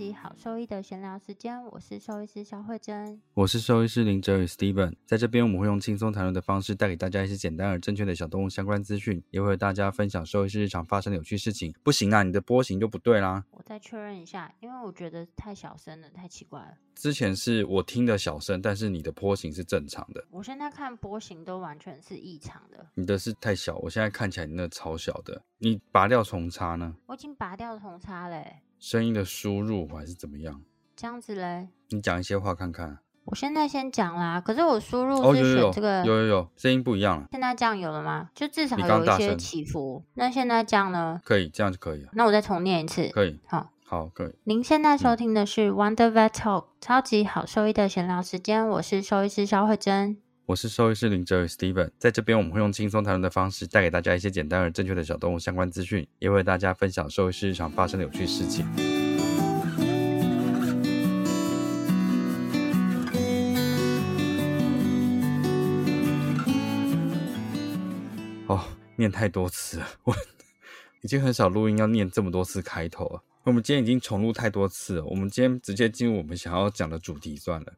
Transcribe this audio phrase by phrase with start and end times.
[0.00, 11.74] 级好兽医的闲聊时间，我是兽医师肖慧珍，我是兽医师林哲宇 Steven，在这边我们会用轻松谈论的方式带给大家一些简单而正确的小动物相关资讯，也会和大家分享兽医师日常发生的有趣事情。
[11.82, 13.44] 不行啊，你的波形就不对啦。
[13.50, 16.72] 我再确认一下，因为我觉得太小声了，太奇怪了。
[16.94, 20.24] 之前是我听的小声，但是你的波形是正常的。
[20.30, 22.86] 我现在看波形都完全是异常的。
[22.94, 25.42] 你的是太小，我现在看起来你那超小的。
[25.58, 26.96] 你拔掉重插呢？
[27.04, 28.62] 我已经拔掉重插嘞。
[28.80, 30.62] 声音的输入还是怎么样？
[30.96, 31.68] 这样子嘞？
[31.90, 32.98] 你讲一些话看看。
[33.26, 37.26] 我现在先讲啦，可是我输入是选这个，哦、有，有，有，声音不一样了。
[37.30, 38.30] 现在这样有了吗？
[38.34, 40.02] 就至少有一些起伏。
[40.14, 41.20] 那现在这样呢？
[41.22, 42.08] 可以，这样就可以了。
[42.14, 43.06] 那我再重念一次。
[43.10, 43.38] 可以。
[43.46, 44.32] 好，好，可以。
[44.44, 50.16] 您现在收听的是 Wonder Vet Talk、嗯、超级好兽医的闲聊时间，我是兽医师萧慧珍。
[50.50, 58.66] 我是兽医师林哲宇 Steven，在这边我们会用轻松谈论的方式带给大家一些简单而正确的小动物相关资讯，也为大家分享兽医师日常发生的有趣事情。
[68.48, 68.60] 哦，
[68.96, 70.12] 念太多次了，我
[71.02, 73.22] 已经很少录音要念这么多次开头了。
[73.44, 77.72] 我们今天已经重录太多次了，我们今天直接进入我们想要讲的主题算了。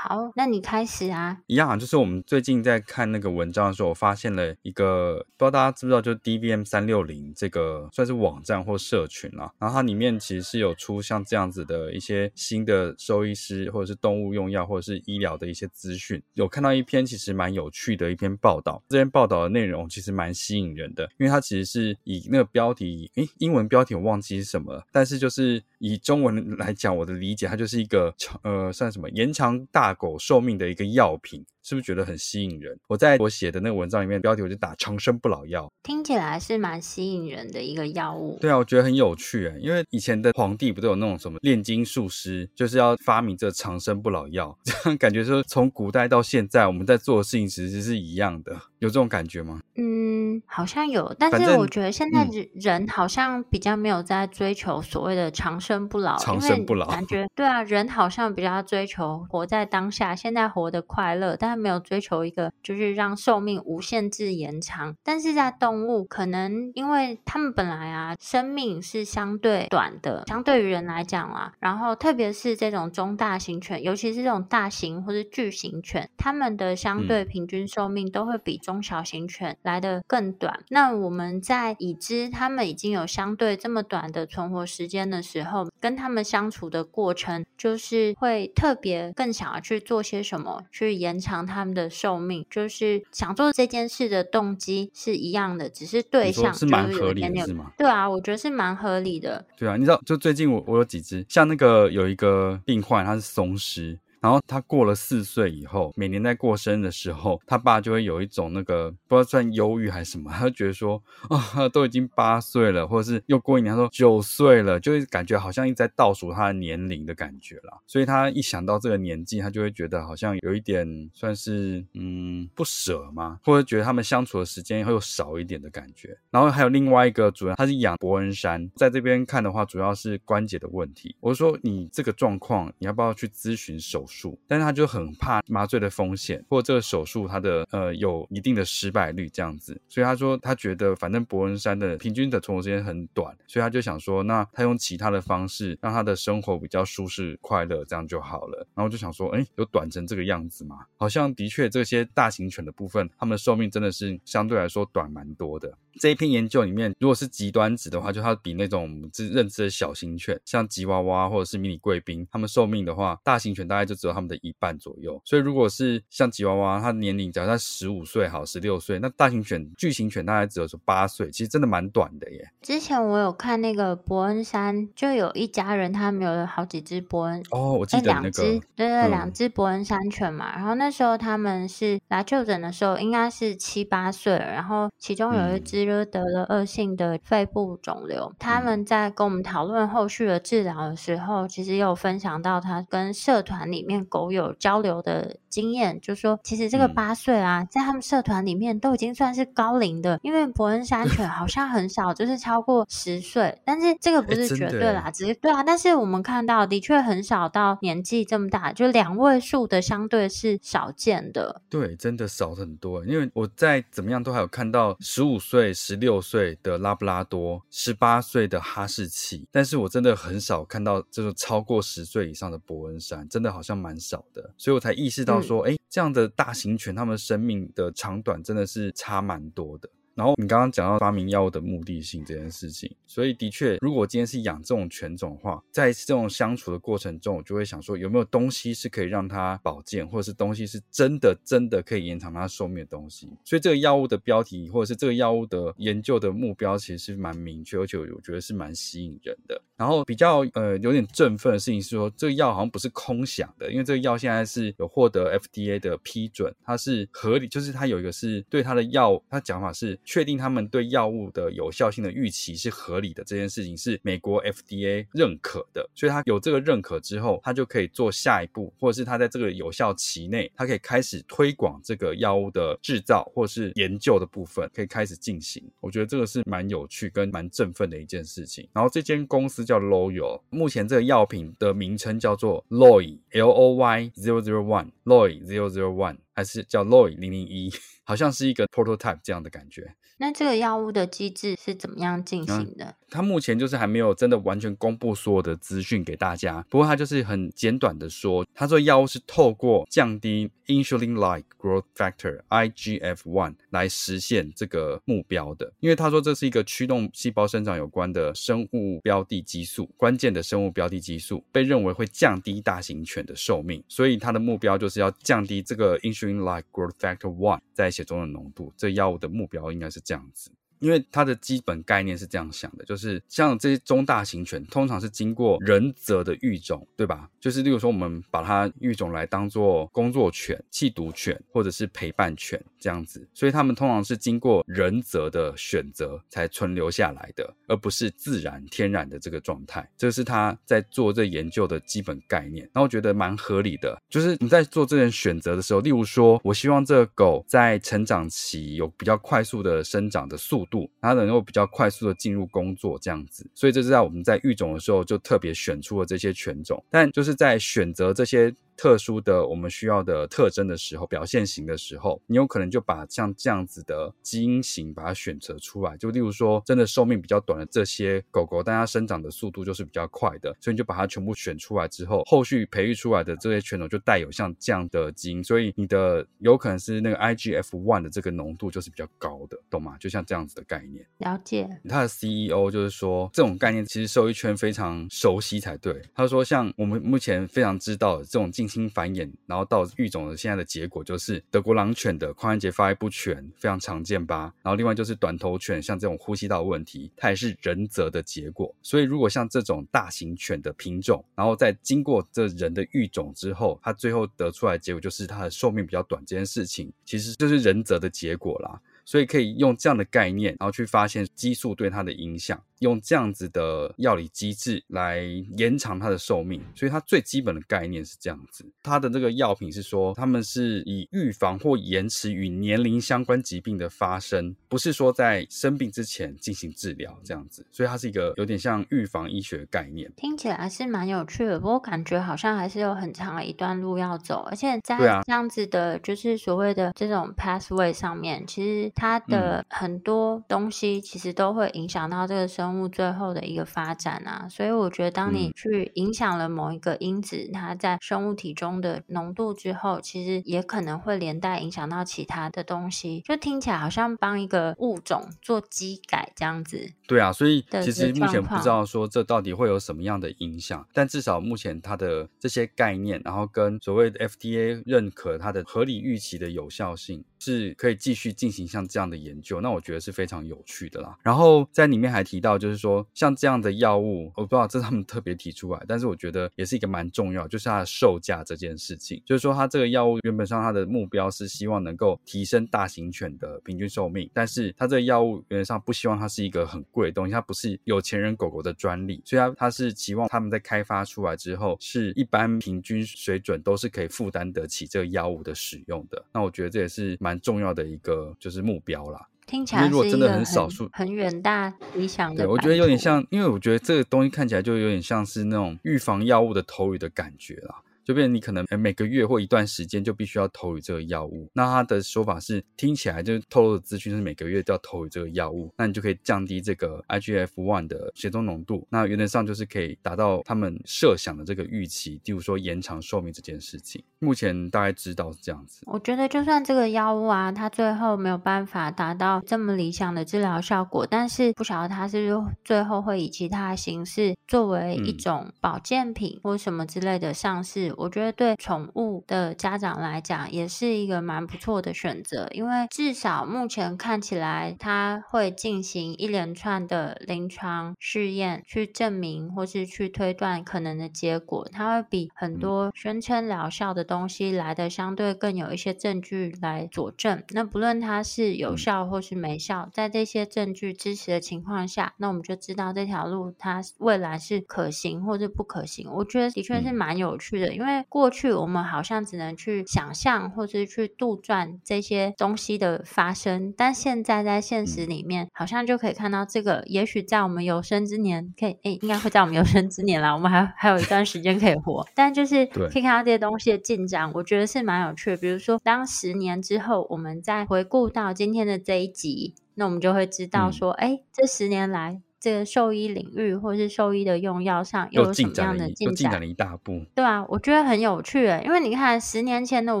[0.00, 1.38] 好，那你开始啊。
[1.48, 9.50] 一样啊，就是我们最近在看那个文章的时候，我发现了一个，不知道大家知不知道，就是 DVM 三六零这个算是网站或社群啊。
[9.58, 16.22] 然后它里面其实是有出像这样子的一些新的兽医师或者是动物用药或者是医疗的一些资讯。
[16.34, 29.87] 有看到一篇其实蛮有趣的一篇报道，这篇报道的内容其实蛮吸引人的，因为它其实是以那个标题，诶，英文标题我忘记是什么，但是就是以中文来讲，我的理解它就是一个呃，算什么延长大。
[29.94, 31.44] 狗寿命的一个药品。
[31.68, 32.74] 是不是觉得很吸引人？
[32.88, 38.38] 我在我写的那个文章里面，标题我就打“长生不老药”，听起来是蛮吸引人的一个药物。
[38.40, 49.60] 对啊，我觉得很有趣诶，因为以前的皇帝不都有那种什么炼金术师，就是要发明这长生不老药， 这样感觉说从古代到现在，我们在做的事情其实是一样的，有这种感觉吗？
[49.76, 61.57] 嗯，好像有，但是我觉得现在人好像比较没有在追求所谓的长生不老，长生不老感觉对啊，人好像比较追求活在当下，现在活得快乐，但。
[61.58, 64.94] 没有追求一个，就是让寿命无限制延长。
[65.02, 71.52] 但是在动物，可能因为它们本来啊，生命是相对短的，相对于人来讲啊。
[71.58, 80.54] 然后特别是这种中大型犬，尤其是这种大型或是巨型犬，它们的相对平均寿命都会比中小型犬来的更短。
[80.60, 91.38] 嗯、那我们在已知它们已经有相对这么短的存活时间的时候，跟它们相处的过程，就是会特别更想要去做些什么，去延长。
[91.48, 97.72] 他们的寿命，就是想做这件事的动机是一样的，只是对象是蛮合理的，是吗？
[97.76, 99.44] 对啊，我觉得是蛮合理的。
[99.56, 103.98] 对啊，你知道，就最近我我有几只，像那个有一个病患，他是松狮。
[104.20, 117.78] 然后他过了四岁以后，每年在过生日的时候，他爸就会有一种那个不知道算忧郁还是什么，他就觉得说啊，都已经八岁了，或者是又过一年，他说九岁了，就会感觉好像一直在倒数他的年龄的感觉啦。
[117.86, 126.18] 所以他一想到这个年纪，他就会觉得好像有一点算是嗯不舍嘛，或者觉得他们相处的时间会有少一点的感觉。
[126.30, 131.14] 然后还有另外一个主人，他是养伯恩山，在这边看的话，主要是关节的问题。
[131.20, 134.36] 我说你这个状况，你要不要去咨询手术？
[134.48, 148.66] 但是他就很怕麻醉的风险，或这个手术它的呃有一定的失败率这样子，所以他说他觉得反正伯恩山的平均的存活时间很短，所以他就想说，那他用其他的方式让他的生活比较舒适快乐，这样就好了。
[148.74, 150.78] 然后就想说，哎，有短成这个样子吗？
[150.96, 155.76] 好像的确这些大型犬的部分，它们的寿命真的是相对来说短蛮多的。
[156.00, 158.88] 这一篇研究里面，如果是极端值的话，就它比那种
[159.32, 165.20] 认知的小型犬，像吉娃娃或者是迷你贵宾，它们寿命的话，大型犬大概就只有它们的一半左右。
[165.24, 172.48] 所以如果是像吉娃娃，它年龄只要在十五岁好，十六岁，那大型犬巨型犬大概只有说八岁，其实真的蛮短的耶。
[172.62, 180.54] 之前我有看那个伯恩山，就有一家人他们有好几只伯恩哦，我记得那个，对对，两只伯恩山犬嘛。
[180.54, 188.26] 然后那时候他们是来就诊的时候，应该是七八岁，然后其中有一只就得了恶性的肺部肿瘤。
[188.26, 211.62] 嗯、他们在跟我们讨论后续的治疗的时候，其实也有分享到他跟社团里面狗友交流的经验，就说其实这个八岁啊，在他们社团里面都已经算是高龄的，因为伯恩山犬好像很少就是超过十岁，但是这个不是绝对啦，只是对啊，但是我们看到的确很少到年纪这么大，就两位数的相对是少见的。
[211.68, 229.88] 对，真的少很多，因为我在怎么样都还有看到十五岁、十六岁的拉布拉多，十八岁的哈士奇，但是我真的很少看到这种超过十岁以上的伯恩山，真的好像蛮少的，所以我才意识到说，哎、嗯，这样的大型犬，它们生命的长短真的是差蛮多的。
[230.18, 243.28] 然后你刚刚讲到发明药物的目的性这件事情，所以的确，如果今天是养这种犬种的话，在这种相处的过程中，我就会想说，有没有东西是可以让它保健，或者是东西是真的真的可以延长它寿命的东西。
[243.44, 249.62] 所以这个药物的标题，或者是这个药物的研究的目标，其实是蛮明确，而且我觉得是蛮吸引人的。
[249.76, 259.96] 然后比较呃有点振奋的事情是说，这个药好像不是空想的，因为这个药现在是有获得 FDA 的批准，它是合理，就是它有一个是对它的药，它讲法是。
[260.08, 275.62] 确定他们对药物的有效性的预期是合理的，这件事情是美国 FDA 认可的，所以他有这个认可之后，他就可以做下一步，或者是他在这个有效期内，他可以开始推广这个药物的制造或是研究的部分，可以开始进行。
[275.78, 278.66] 我觉得这个是蛮有趣跟蛮振奋的一件事情。
[278.72, 287.72] 然后这间公司叫 Loyal，目前这个药品的名称叫做 Loy L O Y zero zero one Loy zero zero one，还是叫 Loy 零零一。
[288.08, 289.94] 好像是一个 prototype 这样的感觉。
[290.16, 292.96] 那这个药物的机制是怎么样进行的？
[293.10, 296.64] 他，目前就是还没有真的完全公布所有的资讯给大家。
[296.70, 305.72] 不过它就是很简短的说，他说药物是透过降低 insulin-like growth factor IGF-1 来实现这个目标的。
[305.80, 317.88] 因为他说这是一个驱动细胞生长有关的生物标的激素，关键的生物标的激素被认为会降低大型犬的寿命，所以它的目标就是要降低这个 insulin-like growth factor one 在。
[317.98, 320.52] 血中的浓度，这药物的目标应该是这样子。
[320.80, 327.28] 因为它的基本概念是这样想的，就是像这些中大型犬，通常是经过人择的育种，对吧？
[327.40, 339.88] 就是例如说，我们把它育种来当做工作犬、缉毒犬或者是陪伴犬这样子，所以它们通常是经过人择的选择才存留下来的，而不是自然天然的这个状态。
[339.96, 344.00] 这是他在做这研究的基本概念，然后我觉得蛮合理的。
[344.08, 350.90] 就是你在做这种选择的时候，例如说，我希望这个狗在成长期有比较快速的生长的速度。
[351.00, 358.54] 它能够比较快速的进入工作这样子，所以这是在我们在育种的时候就特别选出了这些犬种，但就是在选择这些。
[358.78, 365.96] 特殊的我们需要的特征的时候，表现型的时候，你有可能就把像这样子的基因型把它选择出来。
[365.96, 379.96] 就例如说，真的寿命比较短的这些狗狗，但它生长的速度就是比较快的，所以你就把它全部选出来之后，后续培育出来的这些犬种就带有像这样的基因，所以你的有可能是那个 IGF one 的这个浓度就是比较高的，懂吗？
[379.98, 381.04] 就像这样子的概念。
[381.18, 381.68] 了解。
[381.88, 386.00] 他的 CEO 就是说，这种概念其实兽医圈非常熟悉才对。
[386.14, 394.52] 他说，像我们目前非常知道的这种新繁衍，然后到育种的现在的结果就是德国狼犬的髋关节发育不全，非常常见吧。
[394.62, 398.74] 然后另外就是短头犬，像这种呼吸道问题，它也是人择的结果。
[398.82, 408.80] 所以如果像这种大型犬的品种，然后在经过这人的育种之后，它最后得出来的结果就是它的寿命比较短，这件事情其实就是人择的结果啦。
[409.08, 412.62] 所以可以用这样的概念，然后去发现激素对它的影响。
[412.80, 415.20] 用这样子的药理机制来
[415.56, 418.64] 延长它的寿命，所以它最基本的概念是这样子。
[418.84, 427.66] 它的这个药品是说，他们是以预防或延迟与年龄相关疾病的发生，不是说在生病之前进行治疗这样子。
[427.72, 430.12] 所以它是一个有点像预防医学的概念。
[430.14, 434.46] 听起来是蛮有趣的，不过感觉好像还是有很长的一段路要走。
[434.48, 434.96] 而且在
[435.26, 444.46] 这样子的，就是所谓的这种 pathway 上面，其实它的很多东西其实都会影响到这个生物最后的一个发展啊。
[444.50, 453.20] 所以我觉得，当你去影响了某一个因子，它在生物体中的浓度之后，其实也可能会连带影响到其他的东西。
[453.20, 456.90] 就听起来好像帮一个物种做基改这样子。
[457.06, 467.24] 对啊，所以其实目前不知道说这到底会有什么样的影响，但至少目前它的这些概念，然后跟所谓的 FDA 认可它的合理预期的有效性。
[467.38, 471.16] 是可以继续进行像这样的研究，那我觉得是非常有趣的啦。
[471.22, 479.22] 然后在里面还提到，就是说像这样的药物，我不知道这是他们特别提出来，但是我觉得也是一个蛮重要，就是它的售价这件事情。
[479.24, 496.24] 就是说它这个药物原本上它的目标是希望能够提升大型犬的平均寿命，但是它这个药物原则上不希望它是一个很贵的东西，它不是有钱人狗狗的专利，所以它它是期望他们在开发出来之后，是一般平均水准都是可以负担得起这个药物的使用的。
[496.32, 497.27] 那我觉得这也是蛮。
[497.28, 502.44] 蛮重要的一个就是目标啦，听起来如果真的很少数、很远大理想的。
[502.44, 507.74] 对，我觉得有点像，因为我觉得这个东西看起来就有点像是那种预防药物的投予的感觉啦。
[508.08, 511.46] 就变成你可能每个月或一段时间就必须要投予这个药物。
[511.52, 518.88] 那他的说法是听起来就是透露的资讯是每个月都要投予这个药物，那你就可以降低这个 IGF one 的血中浓度。
[518.88, 524.02] 那原则上就是可以达到他们设想的这个预期，例如说延长寿命这件事情。
[524.20, 525.82] 目前大概知道是这样子。
[525.84, 537.92] 我觉得就算这个药物啊，它最后没有办法达到这么理想的治疗效果，但是不晓得它是不是最后会以其他形式作为一种保健品或什么之类的上市。
[537.98, 551.68] 我觉得对宠物的家长来讲，也是一个蛮不错的选择，因为至少目前看起来，它会进行一连串的临床试验，去证明或是去推断可能的结果。
[551.72, 557.42] 它会比很多宣称疗效的东西来的相对更有一些证据来佐证。
[557.50, 566.08] 那不论它是有效或是没效，在这些证据支持的情况下，那我们就知道这条路它未来是可行或是不可行。
[566.12, 568.28] 我觉得的确是蛮有趣的，因为过。
[568.28, 576.82] 过去我们好像只能去想象，或是去杜撰这些东西的发生，但现在在现实里面，好像就可以看到这个。
[576.86, 580.34] 也许在我们有生之年，可以诶，应该会在我们有生之年啦。
[580.34, 585.36] 我们还还有一段时间可以活，但就是可以看到这些东西的进展，我觉得是蛮有趣的。
[585.36, 592.20] 比如说，当十年之后，我们再回顾到今天的这一集，那我们就会知道说，哎、嗯，这十年来。
[592.40, 596.14] 这个兽医领域或是兽医的用药上又有什么样的进展？
[596.14, 597.04] 进展了一大步。
[597.14, 600.00] 对啊，我觉得很有趣诶，因为你看十年前的我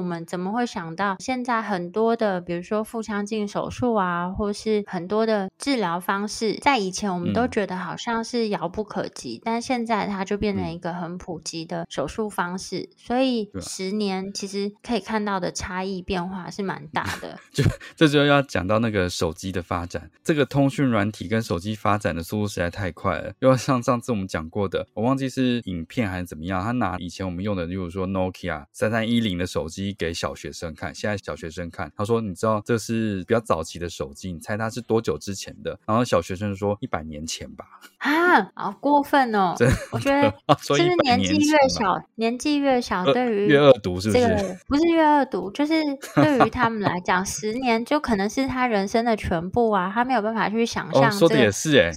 [0.00, 12.78] 们怎么会想到现在很多的，比如说腹腔镜手术啊，或是很多的治疗方式，在以前我们都觉得好像是遥不可及，嗯、但现在它就变成一个很普及的手术方式。
[12.78, 17.36] 嗯、所以十年其实可以看到的差异变化是蛮大的。
[17.52, 17.64] 就
[17.96, 22.22] 这就要讲到那个手机的发展，这个通讯软体跟手机发展的。
[22.28, 37.64] 速度实在太快了，又像上次我们讲过的，我忘记是影片还是怎么样，他拿以前我们用的，例如说 Nokia 三三一零的手机给小学生看，现在小学生看，他说：“你知道这是比较早期的手机，你猜它是多久之前的？”然后小学生说：“一百年前吧。”
[37.98, 39.54] 啊，好过分哦！
[39.90, 40.22] 我觉得
[40.60, 44.20] 是不是年纪越小，年纪越小，对于越恶毒是不是？
[44.20, 45.74] 这个不是越恶毒，就是
[46.14, 51.10] 对于他们来讲， 十年就可能是他人生的全部啊，他没有办法去想象。
[51.10, 51.90] 说的也是哎，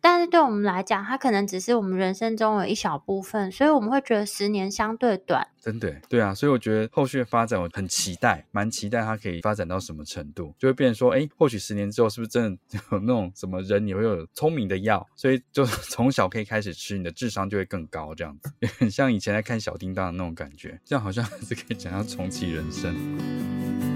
[0.00, 5.46] 但是对我们来讲，它可能只是我们人生中的一小部分，所以我们会觉得十年相对短。
[5.60, 23.87] 真的，对啊，所以我觉得后续的发展我很期待，蛮期待它可以发展到什么程度，就会变成说，哎，或许十年之后是不是真的有那种什么人你会有聪明的药，所以就 从小可以开始吃，你的智商就会更高，这样子，很像以前在看小叮当的那种感觉，这样好像 是可以讲到重启人生。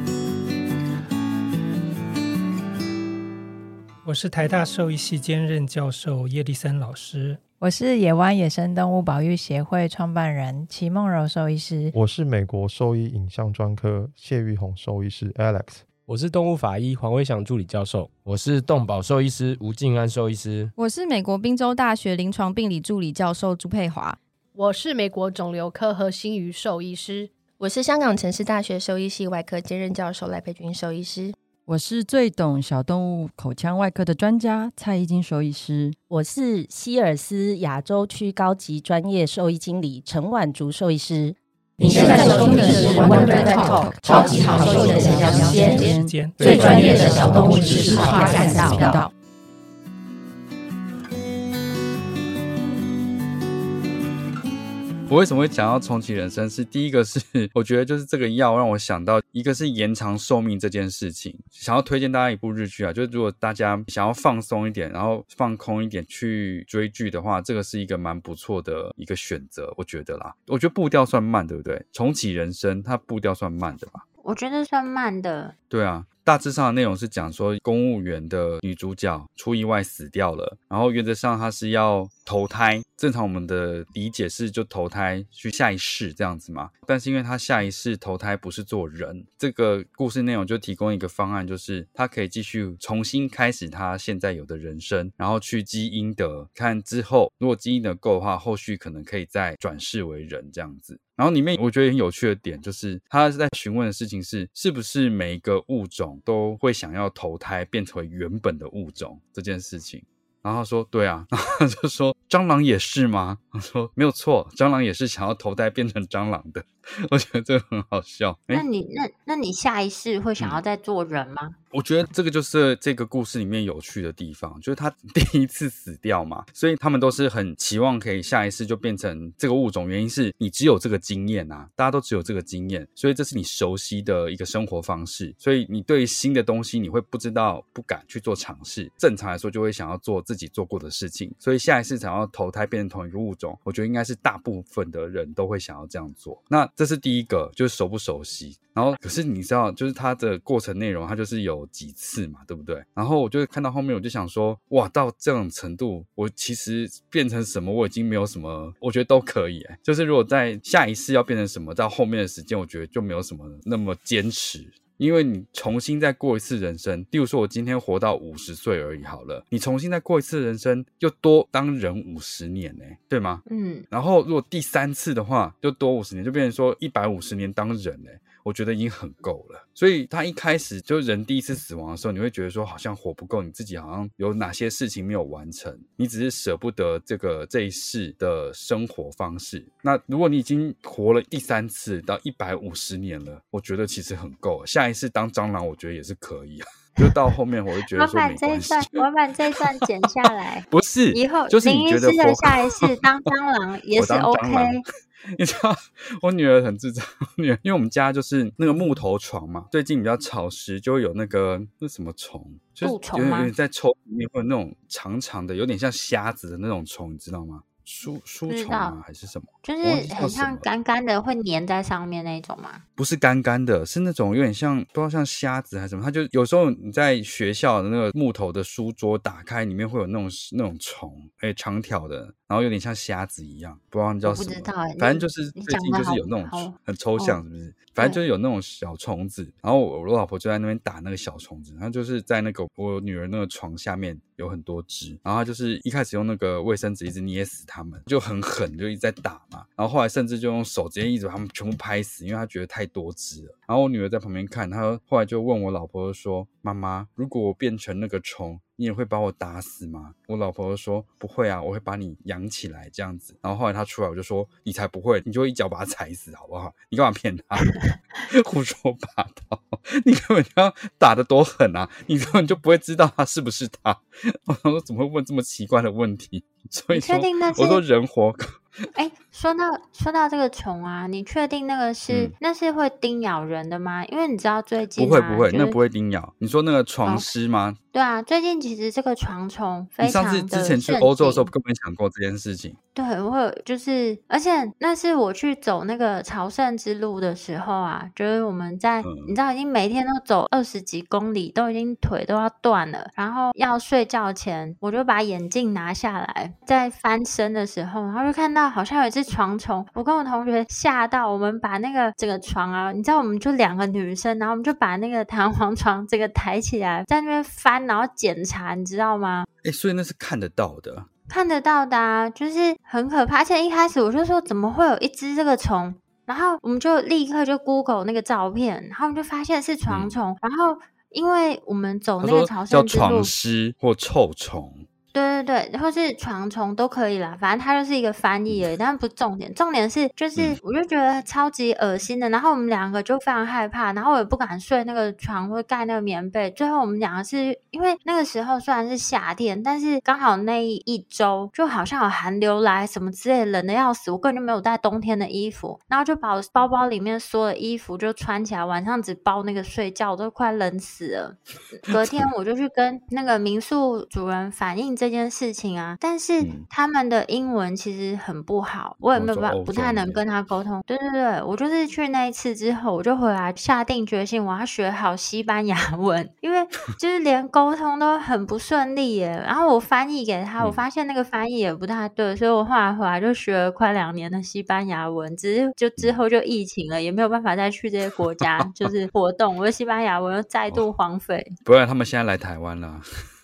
[4.04, 24.18] 我是台大兽医系兼任教授叶立森老师，我是野湾野生动物保育协会创办人齐梦柔兽医师，我是美国兽医影像专科谢玉红兽医师 Alex，我是动物法医黄威祥助理教授，我是动保兽医师吴静安兽医师，我是美国宾州大学临床病理助理教授朱佩华，
[24.52, 31.32] 我是美国肿瘤科和心鱼兽医师，我是香港城市大学兽医系外科兼任教授赖佩君兽医师。
[31.64, 41.36] 我是最懂小动物口腔外科的专家蔡依金兽医师，我是希尔斯亚洲区高级专业兽医经理陈婉竹兽医师。
[41.76, 49.12] 你现在收听的是 Wonder Vet Talk 超级好兽医的闲聊时间，最专业的小动物知识化频道。
[55.12, 56.48] 我为什么会讲到重启人生？
[56.48, 57.20] 是第一个是
[57.52, 70.34] 我觉得就是这个药让我想到，一个是延长寿命这件事情，想要推荐大家一部日剧啊，就是如果大家想要放松一点，然后放空一点去追剧的话，这个是一个蛮不错的一个选择，我觉得啦。
[70.46, 71.84] 我觉得步调算慢，对不对？
[71.92, 74.06] 重启人生它步调算慢的吧？
[74.22, 75.54] 我觉得算慢的。
[75.68, 76.06] 对啊。
[76.24, 82.80] 大致上的内容是讲说，公务员的女主角出意外死掉了，然后原则上她是要投胎。
[82.96, 101.00] 正常我们的理解是就投胎去下一世这样子嘛，但是因为她下一世投胎不是做人，这个故事内容就提供一个方案，就是她可以继续重新开始她现在有的人生，然后去积阴德，看之后如果积阴德够的话，后续可能可以再转世为人这样子。
[101.22, 110.02] 然后里面我觉得很有趣的点就是，他是在询问的事情是，是不是每一个物种都会想要投胎变成原本的物种这件事情。
[110.42, 113.38] 然后他说，对啊， 然后就说蟑螂也是吗？
[113.52, 116.64] 他说没有错，蟑螂也是想要投胎变成蟑螂的。
[117.10, 118.36] 我觉得这个很好笑。
[118.46, 121.42] 那你那那你下一世会想要再做人吗？
[121.42, 129.88] 嗯我觉得这个就是这个故事里面有趣的地方，就是他 第一次死掉嘛，所以他们都是很期望可以下一世就变成这个物种。
[129.88, 138.92] 原因是你只有这个经验啊，大家都只有这个经验，所以这是你熟悉的一个生活方式，所以你对新的东西你会不知道、不敢去做尝试。
[138.98, 146.42] 正常来说，就会想要做自己做过的事情，所以下一次想要投胎变成同一个物种，我觉得应该是大部分的人都会想要这样做。
[146.48, 148.56] 那这是第一个，就是熟不熟悉。
[148.74, 151.68] 然后可是你知道，就是它的过程内容，它就是有。
[151.72, 152.84] 几次嘛，对不对？
[152.92, 159.64] 然后我就看到后面，我就想说，哇，到这种程度，我其实变成什么，我已经没有什么，我觉得都可以。
[159.82, 164.70] 就是如果在下一次要变成什么，到后面的时间，我觉得就没有什么那么坚持，
[165.02, 173.42] 因为你重新再过一次人生，例如说我今天活到五十岁而已，好了，你重新再过一次人生，又多当人五十年呢，对吗？
[173.50, 173.84] 嗯。
[173.90, 178.10] 然后如果第三次的话，就多五十年，就变成说一百五十年当人呢。
[178.44, 189.64] 我觉得已经很够了，所以他一开始就人第一次死亡的时候，你会觉得说好像活不够，你自己好像有哪些事情没有完成，你只是舍不得这个这一世的生活方式。
[189.80, 194.66] 那如果你已经活了第三次到一百五十年了，我觉得其实很够了。
[194.66, 196.66] 下一次当蟑螂，我觉得也是可以啊。
[196.94, 198.44] 就到后面，我就觉得说没关系。
[198.44, 200.62] 我把这一段，我把这一段剪下来。
[200.68, 204.50] 不是，以后就是你觉得的下一次 当蟑螂也是 OK。
[205.38, 205.74] 你知道
[206.20, 207.02] 我女儿很智障，
[207.36, 217.62] 女儿因为我们家就是那个木头床嘛，最近比较潮湿，就会有那个那什么虫，就是有点在抽里面会有那种长长的，有点像虾子的那种虫，你知道吗？
[217.84, 219.02] 书书虫啊？
[219.04, 219.46] 还是什么？
[219.62, 222.82] 就是很像干干的，会粘在上面那种吗？
[222.94, 226.02] 不是干干的，是那种有点像，不知道像虾子还是什么。
[226.02, 234.48] 它就有时候你在学校的那个木头的书桌打开，里面会有那种那种虫，哎，长条的，然后有点像虾子一样，不知道你叫什么。
[234.48, 237.68] 不知道，反正就是最近就是有那种很抽象，是不是？
[237.68, 253.58] 哦、反正就是有那种小虫子，然后我我老婆就在那边打那个小虫子，然后就是在那个我女儿那个床下面有很多只，然后她就是一开始用那个卫生纸一直捏死它们，就很狠，就一直在打嘛，然后后来甚至就用手直接一直把它们全部拍死，因为她觉得太多只了。
[253.66, 260.12] 然后我女儿在旁边看，她后来就问我老婆说：“妈妈，如果我变成那个虫？”你也会把我打死吗？
[260.26, 263.32] 我老婆说不会啊，我会把你养起来这样子。
[263.40, 266.74] 然后后来他出来，我就说你才不会，你就会一脚把他踩死，好不好？
[266.88, 267.56] 你干嘛骗他？
[268.44, 269.62] 胡说八道！
[270.04, 271.88] 你根本就要打得多狠啊！
[272.08, 273.96] 你根本就不会知道他是不是他。
[274.46, 276.42] 我说怎么会问这么奇怪的问题？
[276.68, 277.14] 所以说，
[277.58, 278.34] 我说人活。
[278.94, 284.04] 哎，说到说到这个虫啊，你确定那个是、嗯、那是会叮咬人的吗？
[284.06, 286.32] 因为你知道最近、啊、不会不会，就是、那不会叮咬。
[286.38, 287.76] 你说那个床虱吗、哦？
[287.92, 290.30] 对啊，最近其实这个床虫非常的。
[290.30, 292.74] 你上次之前去欧洲的时候，根本想过这件事情。
[292.94, 308.61] 对，我有就是，而且那是我去走那个朝圣之路的时候啊，就是我们在、嗯、你知道已经每天都走二十几公里，都已经腿都要断了，然后要睡觉前，我就把眼镜拿下来，在翻身的时候，然后就看到。
[308.68, 319.44] 好像有一只床虫，我跟我同学吓到，我们把那个整个床啊，你知道，我们就两个女生，然后我们就把那个弹簧床这个抬起来，在那边翻，然后检查，你知道吗？
[319.58, 323.38] 哎、欸，所以那是看得到的，看得到的啊，就是很可怕。
[323.38, 325.94] 而且一开始我就说，怎么会有一只这个虫？
[326.24, 330.30] 然后我们就立刻就 Google 那个照片，然后我们就发现是床虫。
[330.30, 330.78] 嗯、然后
[331.10, 334.72] 因为我们走那个朝圣之路，叫床虱或臭虫。
[335.12, 339.52] 对对对，或是床虫都可以啦，反正它就是一个翻译而已，但不是重点。
[339.54, 342.28] 重点是就是，我就觉得超级恶心的。
[342.30, 346.50] 然后我们两个就非常害怕，然后我也不敢睡那个床或盖那个棉被。
[346.50, 354.10] 最后我们两个是因为那个时候虽然是夏天，但是刚好那一周就好像有寒流来什么之类，冷的要死。
[354.10, 361.36] 我根本就没有带冬天的衣服，然后就把我包包里面所有的衣服就穿起来，晚上只包那个睡觉，我都快冷死了。
[361.92, 370.80] 隔天我就去跟那个民宿主人反映这件事情啊，但是他们的英文其实很不好，我也没有办法，不太能跟他沟通。
[370.86, 376.64] 对对对，我就是去那一次之后，我就回来下定决心，我要学好西班牙文， 因为
[377.00, 379.42] 就是连沟通都很不顺利耶。
[379.44, 391.44] 然后我翻译给他，我发现那个翻译也不太对，所以我后来回来就学了快两年的西班牙文，只是就之后就疫情了，也没有办法再去这些国家就是活动，我的西班牙文又再度荒废。
[391.64, 393.00] 不然他们现在来台湾了。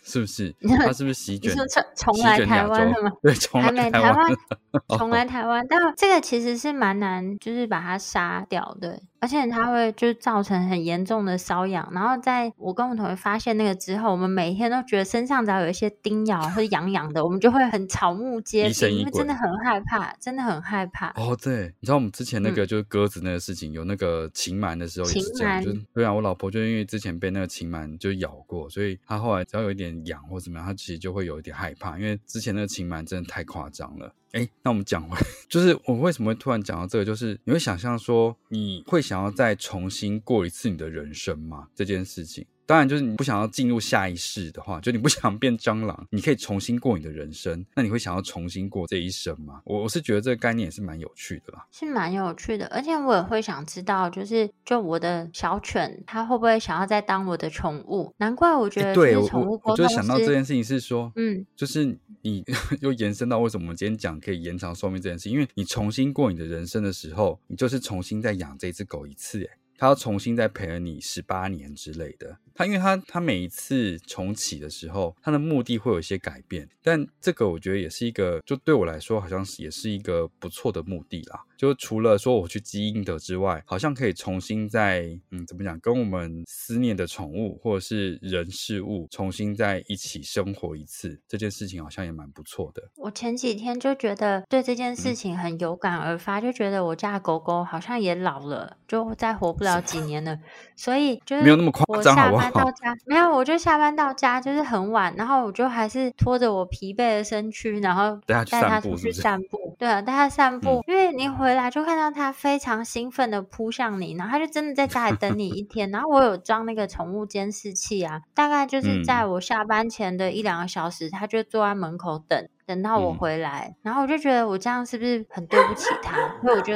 [0.08, 0.54] 是不是？
[0.78, 1.52] 他是不是席卷？
[1.52, 3.12] 你说重重来台湾了吗？
[3.22, 4.36] 对，重来台湾，
[4.98, 5.64] 重来台湾。
[5.68, 8.98] 但这个其实是蛮难，就是把它杀掉，对。
[9.20, 21.08] 而且它会就造成很严重的瘙痒，然后在我跟我同学发现那个之后，我们每天都觉得身上只要有一些叮咬或者痒痒的，我们就会很草木皆兵，因为真的很害怕，真的很害怕。
[21.16, 34.14] 哦，对，你知道我们之前那个就是鸽子那个事情，嗯、有那个禽螨的时候也是这样，就对啊，我老婆就因为之前被那个禽螨就咬过，所以她后来只要有一点痒或怎么样，她其实就会有一点害怕，因为之前那个禽螨真的太夸张了。
[34.32, 35.16] 哎，那我们讲回，
[35.48, 41.68] 就是我为什么会突然讲到这个，就是你会想象说，你会想要再重新过一次你的人生吗？
[41.74, 42.46] 这件事情。
[42.68, 47.64] 当然，就是你不想要进入下一世的话，就你不想变蟑螂，你可以重新过你的人生。
[47.74, 49.62] 那你会想要重新过这一生吗？
[49.64, 52.66] 我我是觉得这个概念也是蛮有趣的啦，是蛮有趣的。
[52.66, 58.12] 而且我也会想知道，就是就我的小犬，它会不会想要再当我的宠物？
[58.18, 58.94] 难怪我觉得
[59.26, 62.44] 宠物沟通师，对，我，我就想到这件事情是说，嗯，就是 你
[62.82, 69.56] 又延伸到为什么我们今天讲可以延长寿命这件事，因为你重新过你的人生的时候，你就是重新再养这只狗一次，哎。
[69.80, 81.44] 他要重新再陪了你十八年之类的，他因为他他每一次重启的时候，他的目的会有一些改变，但这个我觉得也是一个，就对我来说好像是也是一个不错的目的啦。
[81.56, 92.82] 就除了说我去积阴德之外，好像可以重新再嗯怎么讲，跟我们思念的宠物或者是人事物重新在一起生活一次，这件事情好像也蛮不错的。
[92.96, 100.36] 我前几天就觉得对这件事情很有感而发，嗯、就觉得我家狗狗好像也老了，就再活不了几年了，
[100.74, 102.47] 所以就是没有那么夸张，好不好？
[102.50, 109.76] 到家没有，我就下班到家就是很晚，然后我就还是拖着我疲惫的身躯，然后带他出去散步。
[109.78, 111.58] 对啊，带他散步，嗯、因为你回。
[111.58, 115.90] 来就看到他非常兴奋的扑向你，然后他就真的在家里等你一 天。
[115.90, 123.74] 然后我有装那个宠物监视器啊，大概就是在我下班前的一两个小时，他就坐在门口等，等到我回来。
[123.82, 126.16] 然后我就觉得我这样是不是很对不起他？
[126.42, 126.74] 所以我就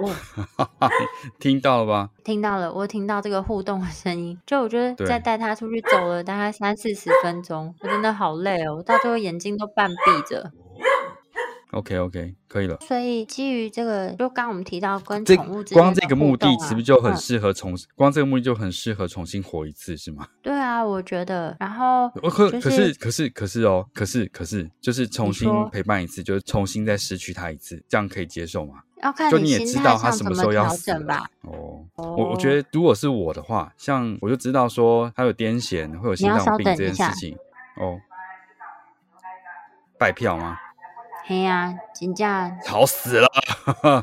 [0.00, 0.10] 我
[1.40, 2.10] 听到了吧？
[2.24, 4.38] 听到了，我听到这个互动的声音。
[4.46, 9.94] 就我觉得在带他出去走了大概三四十分钟，我真的好累哦，我到最后眼睛都半闭
[10.28, 10.52] 着。
[11.72, 12.78] OK OK，可以了。
[12.80, 17.74] 所以基于这个，就刚我们提到跟宠物之间、啊、光这个目的，是不是就很适合重？
[17.74, 20.26] 嗯、光这个目的就很适合重新活一次，是吗？
[20.42, 21.54] 对啊，我觉得。
[21.58, 28.76] 然后、就是，可可是可是可是哦，可是可是就是重新陪伴一次，就是重新再失去它一次，这样可以接受吗？
[29.02, 31.24] 要看就你也知道他什么调整吧。
[31.42, 37.36] 哦，我我觉得如果是我的话，像我就知道说他有癫痫，会有心脏病这件事情。
[37.76, 38.00] 哦，
[39.98, 40.58] 拜票吗？
[41.26, 43.26] 嘿呀，金价吵死了！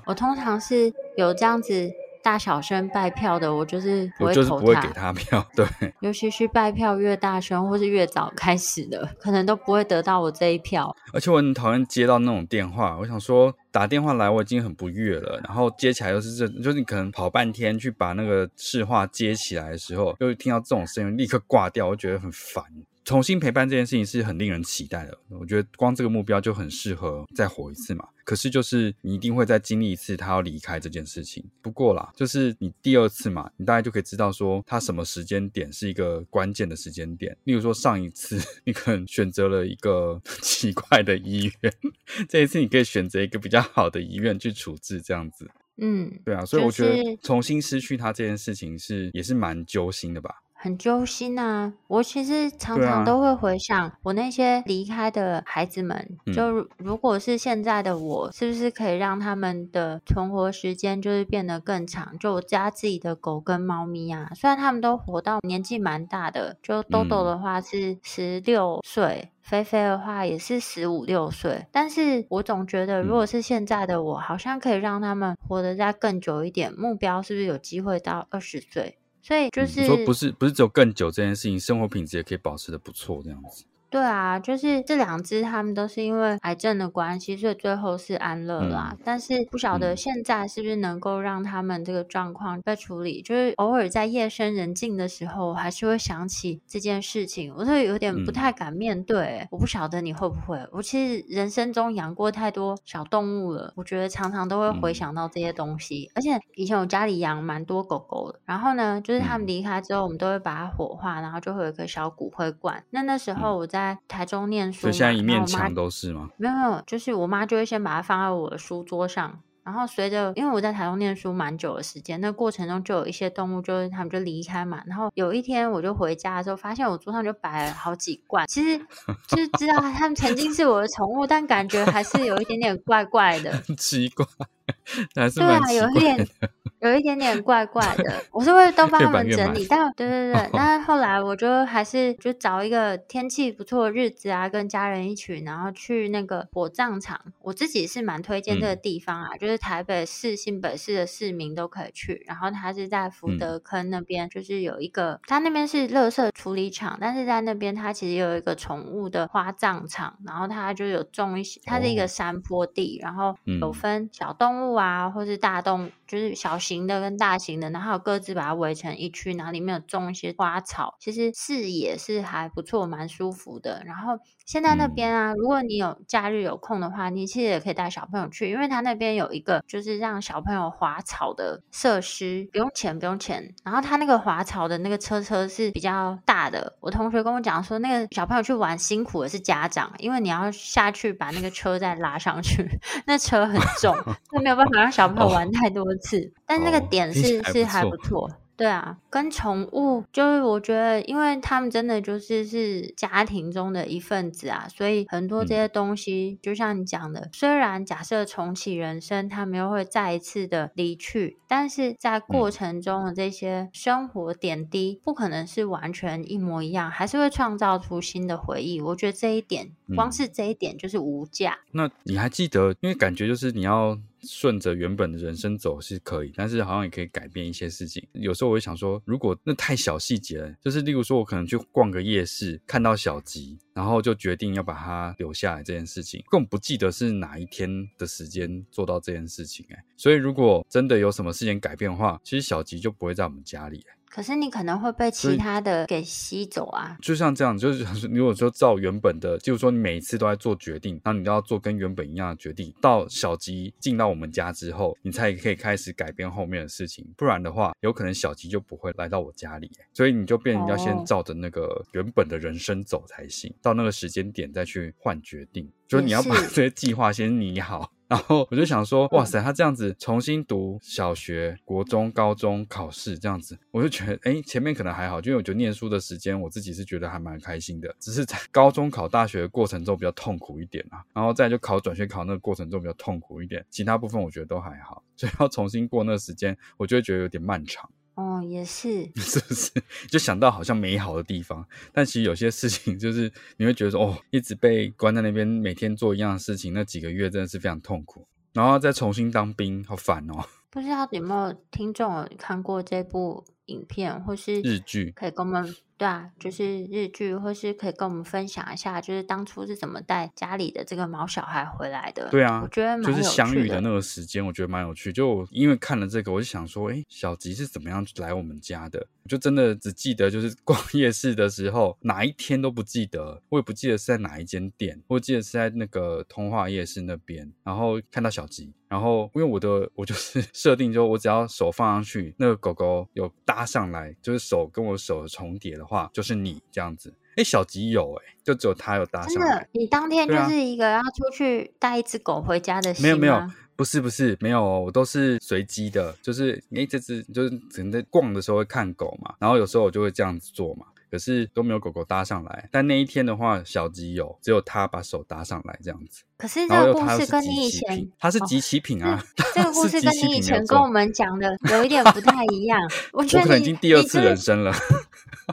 [0.05, 1.89] 我通常是有这样子
[2.21, 5.43] 大小声拜票的，我就是我就是不会给他票。
[5.55, 5.65] 对，
[6.01, 10.93] 尤其是拜票越大声或是越早开始的，可能都不会得到我这一票。
[11.13, 22.63] 而且我很讨厌接到那种电话，我想说打电话来我已经很不悦了，然后接起来又是这，就是你可能跑半天去把那个市话接起来的时候，又听到这种声音，立刻挂掉，我觉得很烦。
[23.05, 28.07] 重新陪伴这件事情是很令人期待的，我觉得光这个目标就很适合再活一次嘛。
[28.23, 31.43] 可是就是你一定会再经历一次他要离开这件事情。
[31.61, 37.35] 不过啦，就是你第二次嘛，你大概就可以知道说他什么时间点是一个关键的时间点。
[37.43, 41.73] 例如说上一次 你可能选择了一个奇怪的医院，
[42.29, 45.51] 这一次你可以选择一个比较好的医院去处置这样子。
[45.77, 50.35] 嗯，对啊，所以我觉得重新失去他这件事情是也是蛮揪心的吧。
[50.63, 51.73] 很揪心啊！
[51.87, 62.17] 我其实常常都会回想我那些离开的孩子们，啊、就如果是现在的我，是不是可以让他们的存活时间就是变得更长？
[62.17, 76.73] 就我家自己的狗跟猫咪啊，虽然他们都活到年纪蛮大的，就豆豆的话是十六岁，菲菲的话也是十五六岁，但是我总觉得，如果是现在的我，好像可以让他们活得再更久一点。
[76.73, 78.97] 目标是不是有机会到二十岁？
[79.23, 83.63] 所以就是、嗯、说不是不是只有更久这件事情，生活品质也可以保持的不错这样子。
[83.93, 88.89] 对啊，就是这两只，他们都是因为癌症的关系，所以最后是安乐啦。
[88.91, 93.21] 嗯、但是不晓得现在是不是能够让他们这个状况被处理。
[93.21, 99.41] 嗯、就是偶尔在夜深人静的时候，我还是会想起这件事情，我是有点不太敢面对。
[99.43, 100.67] 嗯、我不晓得你会不会？
[100.71, 106.09] 我其实人生中养过太多小动物了，我觉得常常都会回想到这些东西。
[106.09, 112.83] 嗯、而且以前我家里养蛮多狗狗的，然后呢，就是他们离开之后，我们都会把它火化，然后就会有一个小骨灰罐。
[112.89, 113.82] 那那时候我在。
[113.83, 116.29] 在台中念书，所以现在一面墙都是吗？
[116.37, 124.81] 没有没有，就是我妈就会先把它放在我的书桌上，然后随着因为我在台中念书蛮久的时间，那过程中就有一些动物，就是他们就离开嘛。
[124.85, 128.77] 然后有一天我就回家的时候，发现我桌上就摆了好几罐，其实
[129.27, 134.25] 就是知道他们曾经是我的宠物，但感觉还是有一点点怪怪的， 奇怪，
[135.15, 136.27] 还是对啊，有一点。
[136.79, 147.21] 有一点点怪怪的，我是会都帮他们整理，但对对对， 但是后来我就还是就找一个天气不错的日子啊，跟家人一起，然后去那个火葬场。
[147.39, 152.21] 我自己是蛮推荐这个地方啊，嗯、就是台北市、新北市的市民都可以去。
[152.27, 166.83] 然后它是在福德坑那边，就是有一个，它那边是垃圾处理厂，但是在那边它其实有一个宠物的花葬场，然后它就有种一些，它是一个山坡地，然后有分小动物啊，或是大动物，就是小型。
[166.85, 173.81] 的跟大型的，然后各自把它围成一区，然后里面有种一些花草，其实视野是还不错，蛮舒服的。
[173.85, 183.53] 然后现在那边啊，如果你有假日有空的话，你其实也可以带小朋友去，因为他那边有一个就是让小朋友滑草的设施，不用钱，不用钱。
[183.63, 192.67] 然后他那个滑草的那个车车是比较大的，我同学跟我讲说，那个小朋友去玩辛苦的是家长，因为你要下去把那个车再拉上去，
[193.05, 193.95] 那车很重，
[194.31, 196.63] 那没有办法让小朋友玩太多次，但。
[196.63, 218.79] 那个点是、哦、是还不错，对啊，跟宠物就是我觉得，因为他们真的就是是家庭中的一份子啊，所以很多这些东西，嗯、就像你讲的，虽然假设重启人生，他们又会再一次的离去，但是在过程中的这些生活点滴，不可能是完全一模一样，还是会创造出新的回忆。
[218.79, 221.59] 我觉得这一点，光是这一点就是无价。
[221.73, 222.73] 那你还记得？
[222.79, 223.99] 因为感觉就是你要。
[224.23, 228.05] 顺着原本的人生走是可以，但是好像也可以改变一些事情。
[228.13, 239.83] 有时候我会想说，如果那太小细节了，就是例如说我可能去逛个夜市，看到小吉，然后就决定要把它留下来这件事情，更不记得是哪一天的时间做到这件事情哎。
[239.97, 243.83] 所以如果真的有什么事情改变的话，其实小吉就不会在我们家里。
[244.13, 246.95] 可是你可能会被其他的给吸走啊！
[247.01, 252.71] 就像这样，就是 如果说照原本的，就是说你每一次都在做决定，然后你都要做跟原本一样的决定。
[252.79, 257.03] 到小吉进到我们家之后，你才可以开始改变后面的事情。
[257.17, 259.71] 不然的话，有可能小吉就不会来到我家里。
[259.93, 263.49] 所以你就变成要先照着那个原本的人生走才行。
[263.49, 267.91] 哦、到那个时间点再去换决定，就是你要把这些计划先拟好。
[268.13, 277.95] 然后我就想说，哇塞，他这样子重新读小学、国中、高中考试这样子，我就觉得，哎，前面可能还好，因为我觉得念书的时间，我自己是觉得还蛮开心的。
[277.99, 285.01] 只是在高中考大学的过程中比较痛苦一点啊，然后再就考转学考那个过程中比较痛苦一点，其他部分我觉得都还好。
[285.15, 287.89] 所以要重新过那个时间，我就会觉得有点漫长。
[288.15, 289.71] 哦，也是， 是不是？
[290.07, 298.27] 就想到好像美好的地方，但其实有些事情 就是你会觉得说，哦，一直被关在那边，每天做一样的事情，那几个月真的是非常痛苦。
[298.53, 300.45] 然后再重新当兵，好烦哦。
[300.69, 305.75] 不知道有没有听众有看过这部影片，或是日剧，可以跟我们。
[306.03, 312.27] 对啊，就是日剧，或是可以跟我们分享一下，就是当初是怎么带家里的这个毛小孩回来的。
[312.29, 315.13] 对啊，我觉得就是相遇的那个时间，我觉得蛮有趣。
[315.13, 319.07] 就因为看了这个，我就想说，哎，小吉是怎么样来我们家的？
[319.23, 337.11] 我就真的只记得就是 逛夜市的时候，哪一天都不记得，我也不记得是在哪一间店，我记得是在那个通化夜市那边，然后看到小吉，然后因为我的我就是 设定，就我只要手放上去，那个狗狗有搭上来，就是手跟我手重叠的话，就是你这样子。
[337.35, 339.49] 哎，小吉有哎，就只有他有搭上来。
[339.49, 343.03] 真的，你当天就是一个要出去带一只狗回家的心吗？
[343.03, 350.85] 没有没有不是不是，没有，哦我都是随机的，就是哎，这只就是只能在逛的时候会看狗嘛，然后有时候我就会这样子做嘛。
[351.09, 356.23] 可是都没有狗狗搭上来，但那一天的话，小吉有，只有他把手搭上来这样子。
[356.43, 359.17] 可是这个故事跟你以前，它是集齐品啊。
[359.53, 362.77] 这个 故事跟你以前跟我们讲的有一点不太一样。
[363.13, 364.73] 我觉得你我已经第二次人生了。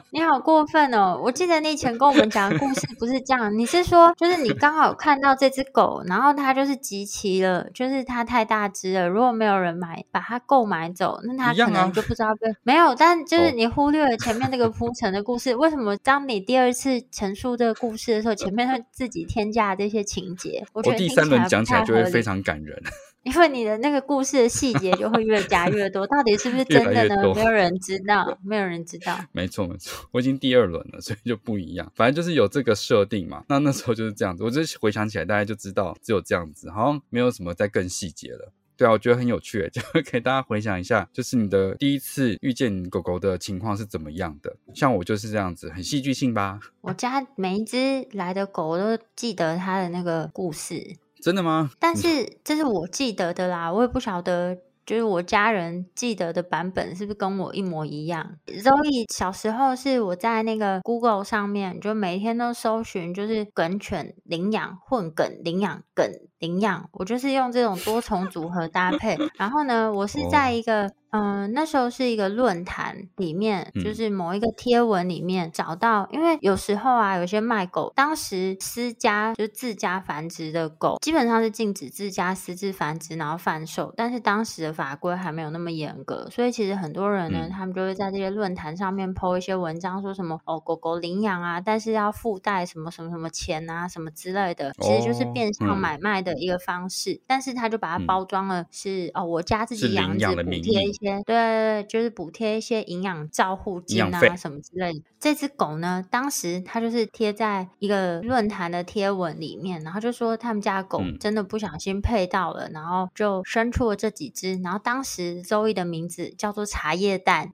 [0.09, 1.19] 你好过分哦！
[1.21, 12.93] 我记得你以前跟我们讲的故事不是这样，你是说就是你刚好看到这只狗，然后它就是集齐了，就是它太大只了，如果没有人买把它购买走，那它可能就不知道被、啊、没有。
[12.95, 20.65] 但就是你忽略了前面那个铺陈的故事，为什么当你第二次陈述这个故事的时候，前面会自己添加这些情节？
[20.83, 22.81] 我第三轮讲起来就会非常感人。
[23.23, 27.15] 因为你的那个故事的细节就会越加越多，到底是不是 真的呢？
[27.15, 29.15] 越越没有人知道，没有人知道。
[29.31, 31.91] 没错没错，我已经第二轮了，所以就不一样。
[31.95, 33.43] 反正就是有这个设定嘛。
[33.47, 38.51] 那那时候就是这样子，我就回想起来，大家就知道只有这样子，好像没有什么再更细节了。
[38.81, 39.79] 对啊，我觉得很有趣， 就
[40.11, 44.55] 给大家回想一下，就是你的第一次遇见狗狗的情况是怎么样的。
[44.73, 46.59] 像我就是这样子，很戏剧性吧？
[46.81, 50.95] 我家每一只来的狗，我都记得它的那个故事。
[51.21, 51.69] 真的吗？
[51.77, 54.57] 但是这是我记得的啦，我也不晓得，
[54.91, 58.35] 就是我家人记得的版本是不是跟我一模一样。
[58.47, 69.17] Zoe 小时候是我在那个 Google 上面，就每天都搜寻，就是梗犬领养、混梗领养、梗领养，我就是用这种多重组合搭配。
[69.37, 70.91] 然后呢，我是在一个。
[71.11, 101.21] 嗯、呃，那时候是一个论坛里面，就是某一个贴文里面找到，因为有时候啊，有些卖狗，当时私家就是自家繁殖的狗，基本上是禁止自家私自繁殖然后贩售，但是当时的法规还没有那么严格，所以其实很多人呢，他们就会在这些论坛上面 po 一些文章，说什么哦，狗狗领养啊，但是要附带什么什么什么钱啊，什么之类的，其实就是变相买卖的一个方式，但是他就把它包装了是、嗯、哦，我家自己养着补贴一些。
[101.23, 105.01] 对对对，就是补贴一些营养照护金啊什么之类的。
[105.19, 114.59] 这只狗呢，当时它就是贴在一个论坛的贴文里面，然后就说他们家狗真的不小心配到了，嗯、然后就生出了这几只。
[114.63, 117.51] 然后当时 Zoe 的名字叫做茶叶蛋，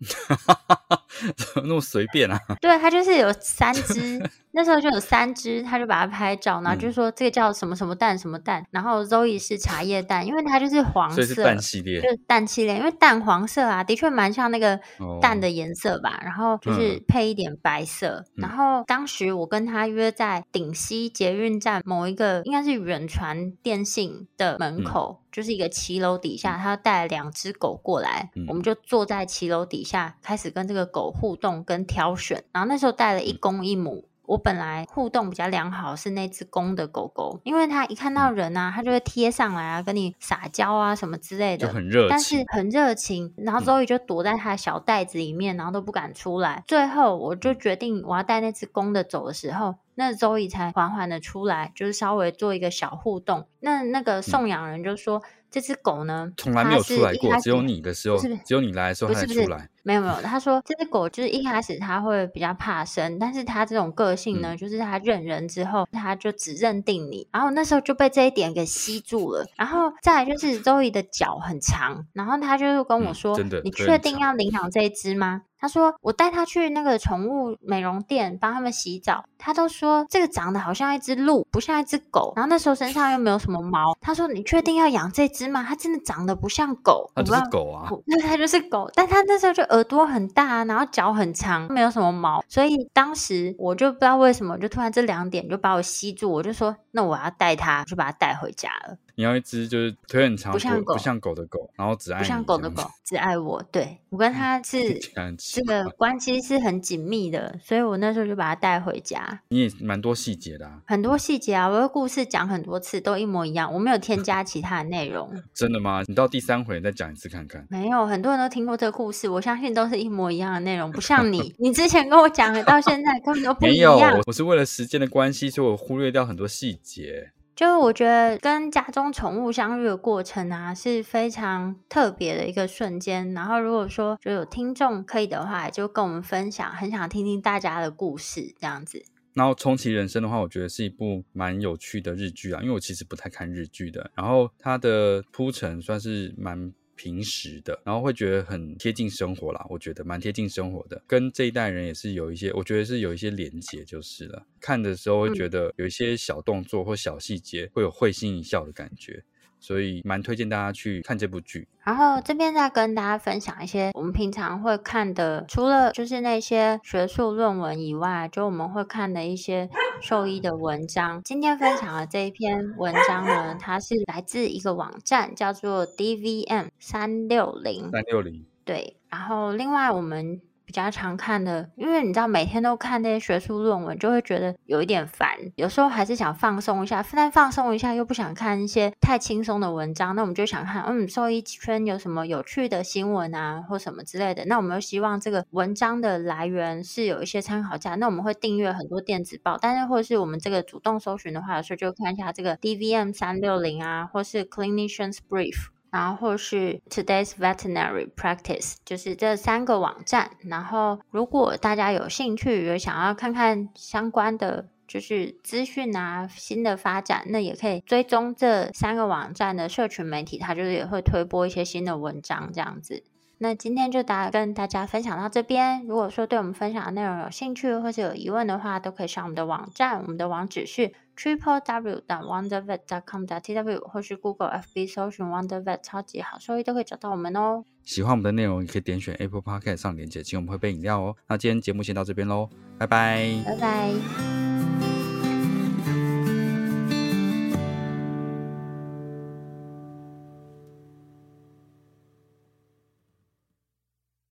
[1.35, 2.39] 怎 么那么随便啊？
[2.61, 4.21] 对，它就是有三只。
[4.51, 14.79] 那时候就有三只，他就把它拍照，然后就说这个叫什么什么蛋什么蛋，然后 Zoe 是茶叶蛋，因为它就是黄色，是蛋系列，就是蛋系列，因为蛋黄色啊，的确蛮像那个
[15.21, 18.23] 蛋的颜色吧，哦、然后就是配一点白色。
[18.37, 34.07] 嗯、然后当时我跟他约在顶溪捷运站某一个应该是远传电信的门口，嗯、就是一个骑楼底下，他带了两只狗过来，嗯、我们就坐在骑楼底下开始跟这个狗互动跟挑选，然后那时候带了一公一母。
[34.27, 43.33] 嗯我本来互动比较良好，是那只公的狗狗，因为它一看到人啊，它就会贴上来啊，跟你撒娇啊什么之类的，就很热情，但是很热情。
[43.37, 46.63] 然后 Zoe 就躲在它的小袋子里面，然后都不敢出来。
[46.67, 53.47] 最后我就决定我要带那只公的走的时候，那 Zoe 才缓缓的出来，就是稍微做一个小互动。
[53.61, 55.19] 那那个送养人就说。
[55.19, 59.69] 嗯这只狗呢，从来没有出来过，只有你的时候，是是只有你来的时候才出来。
[59.87, 67.25] 没有没有，他说这只狗就是一开始它会比较怕生，但是它这种个性呢，嗯、就是它认人之后，它就只认定你。
[67.31, 69.45] 然后那时候就被这一点给吸住了。
[69.55, 82.31] 然后再来就是 Zoe 的脚很长，然后他就跟我说：“嗯、真的，你确定要领养这一只吗？”他说：“我带他去那个宠物美容店帮他们洗澡，他都说这个长得好像一只鹿，不像一只狗。
[82.35, 83.97] 然后那时候身上又没有什么毛。
[83.99, 87.89] 他说：‘你确定要养这只吗？’它真的长得不像狗，它就是狗啊。
[88.05, 92.43] 那 它就是狗，但他那时候就耳朵很大，然后脚很长，没有什么毛。
[92.47, 103.63] 所以当时我就不知道为什么，就突然这两点就把我吸住，我就说：‘那我要带它，就把它带回家了。’你要一只就是腿很长，不像狗，不像狗的狗，然后只爱，不像狗的狗，只爱我。
[103.71, 104.77] 对，我跟它是
[105.55, 109.41] 这个关系是很紧密的，所以我那时候就把它带回家。
[109.49, 115.27] 你也蛮多细节的啊，很多细节啊，我的故事讲很多次都一模一样，我没有添加其他的内容。
[115.51, 116.03] 真的吗？
[116.05, 117.65] 你到第三回再讲一次看看。
[117.71, 123.95] 没有，很多人都听过这个故事，我相信都是一模一样的内容，不像你， 你之前跟我讲的到现在根本都不一样。
[123.95, 127.31] 没有，我是为了时间的关系，所以我忽略掉很多细节。
[127.57, 133.33] 就是我觉得跟家中宠物相遇的过程啊，是非常特别的一个瞬间。
[133.33, 139.03] 然后如果说就有听众可以的话，就跟我们分享，很想听听大家的故事这样子。
[139.33, 144.11] 然后重启人生的话，我觉得是一部蛮有趣的日剧啊，因为我其实不太看日剧的。
[144.13, 146.71] 然后它的铺陈算是蛮。
[146.97, 154.45] 平时的，然后会觉得很贴近生活啦，我觉得蛮贴近生活的，跟这一代人也是有一些，我觉得是有一些连结就是了。
[154.59, 159.23] 看的时候会觉得有一些小动作或小细节会有会心一笑的感觉。
[159.59, 161.67] 所以蛮推荐大家去看这部剧。
[161.83, 169.69] 然后这边再跟大家分享一些我们平常会看的，除了就是那些学术论文以外，就我们会看的一些
[170.01, 171.21] 兽医的文章。
[171.23, 177.89] 今天分享的这一篇文章呢，它是来自一个网站，叫做 DVM 三六零。
[177.91, 178.45] 三六零。
[178.65, 180.41] 对，然后另外我们。
[180.67, 185.29] 比较常看的，因为你知道每天都看那些学术论文，就会觉得有一点烦。
[185.55, 190.13] 有时候还是想放松一下，但放松一下又不想看一些太轻松的文章。
[190.13, 194.43] 那我们就想看，嗯，兽医圈有什么有趣的新闻啊，或什么之类的。
[194.43, 197.95] 那我们又希望这个文章的来源是有一些参考价。
[197.95, 205.67] 那我们会订阅很多电子报，但是或是我们这个主动搜寻的话，有时候就看一下这个 DVM 三六零啊，或是 Clinicians Brief。
[205.91, 210.31] 然后或是 Today's Veterinary Practice，就是这三个网站。
[210.43, 223.03] 然后如果大家有兴趣，有想要看看相关的就是资讯啊，新的发展，那也可以追踪这三个网站的社群媒体，它就是也会推播一些新的文章这样子。
[223.39, 225.85] 那今天就大跟大家分享到这边。
[225.85, 237.63] 如果说对我们分享的内容有兴趣或者有疑问的话，都可以上我们的网站，我们的网址是 triple w 点 wondervet dot com 点 tw，或是 Google FB 搜寻 Wondervet 超级好收益都可以找到我们哦。
[237.83, 241.15] 喜欢我们的内容，也可以点选 Apple Podcast 上链接，请我们喝杯饮料哦。
[241.27, 244.46] 那今天节目先到这边喽，拜拜，拜拜。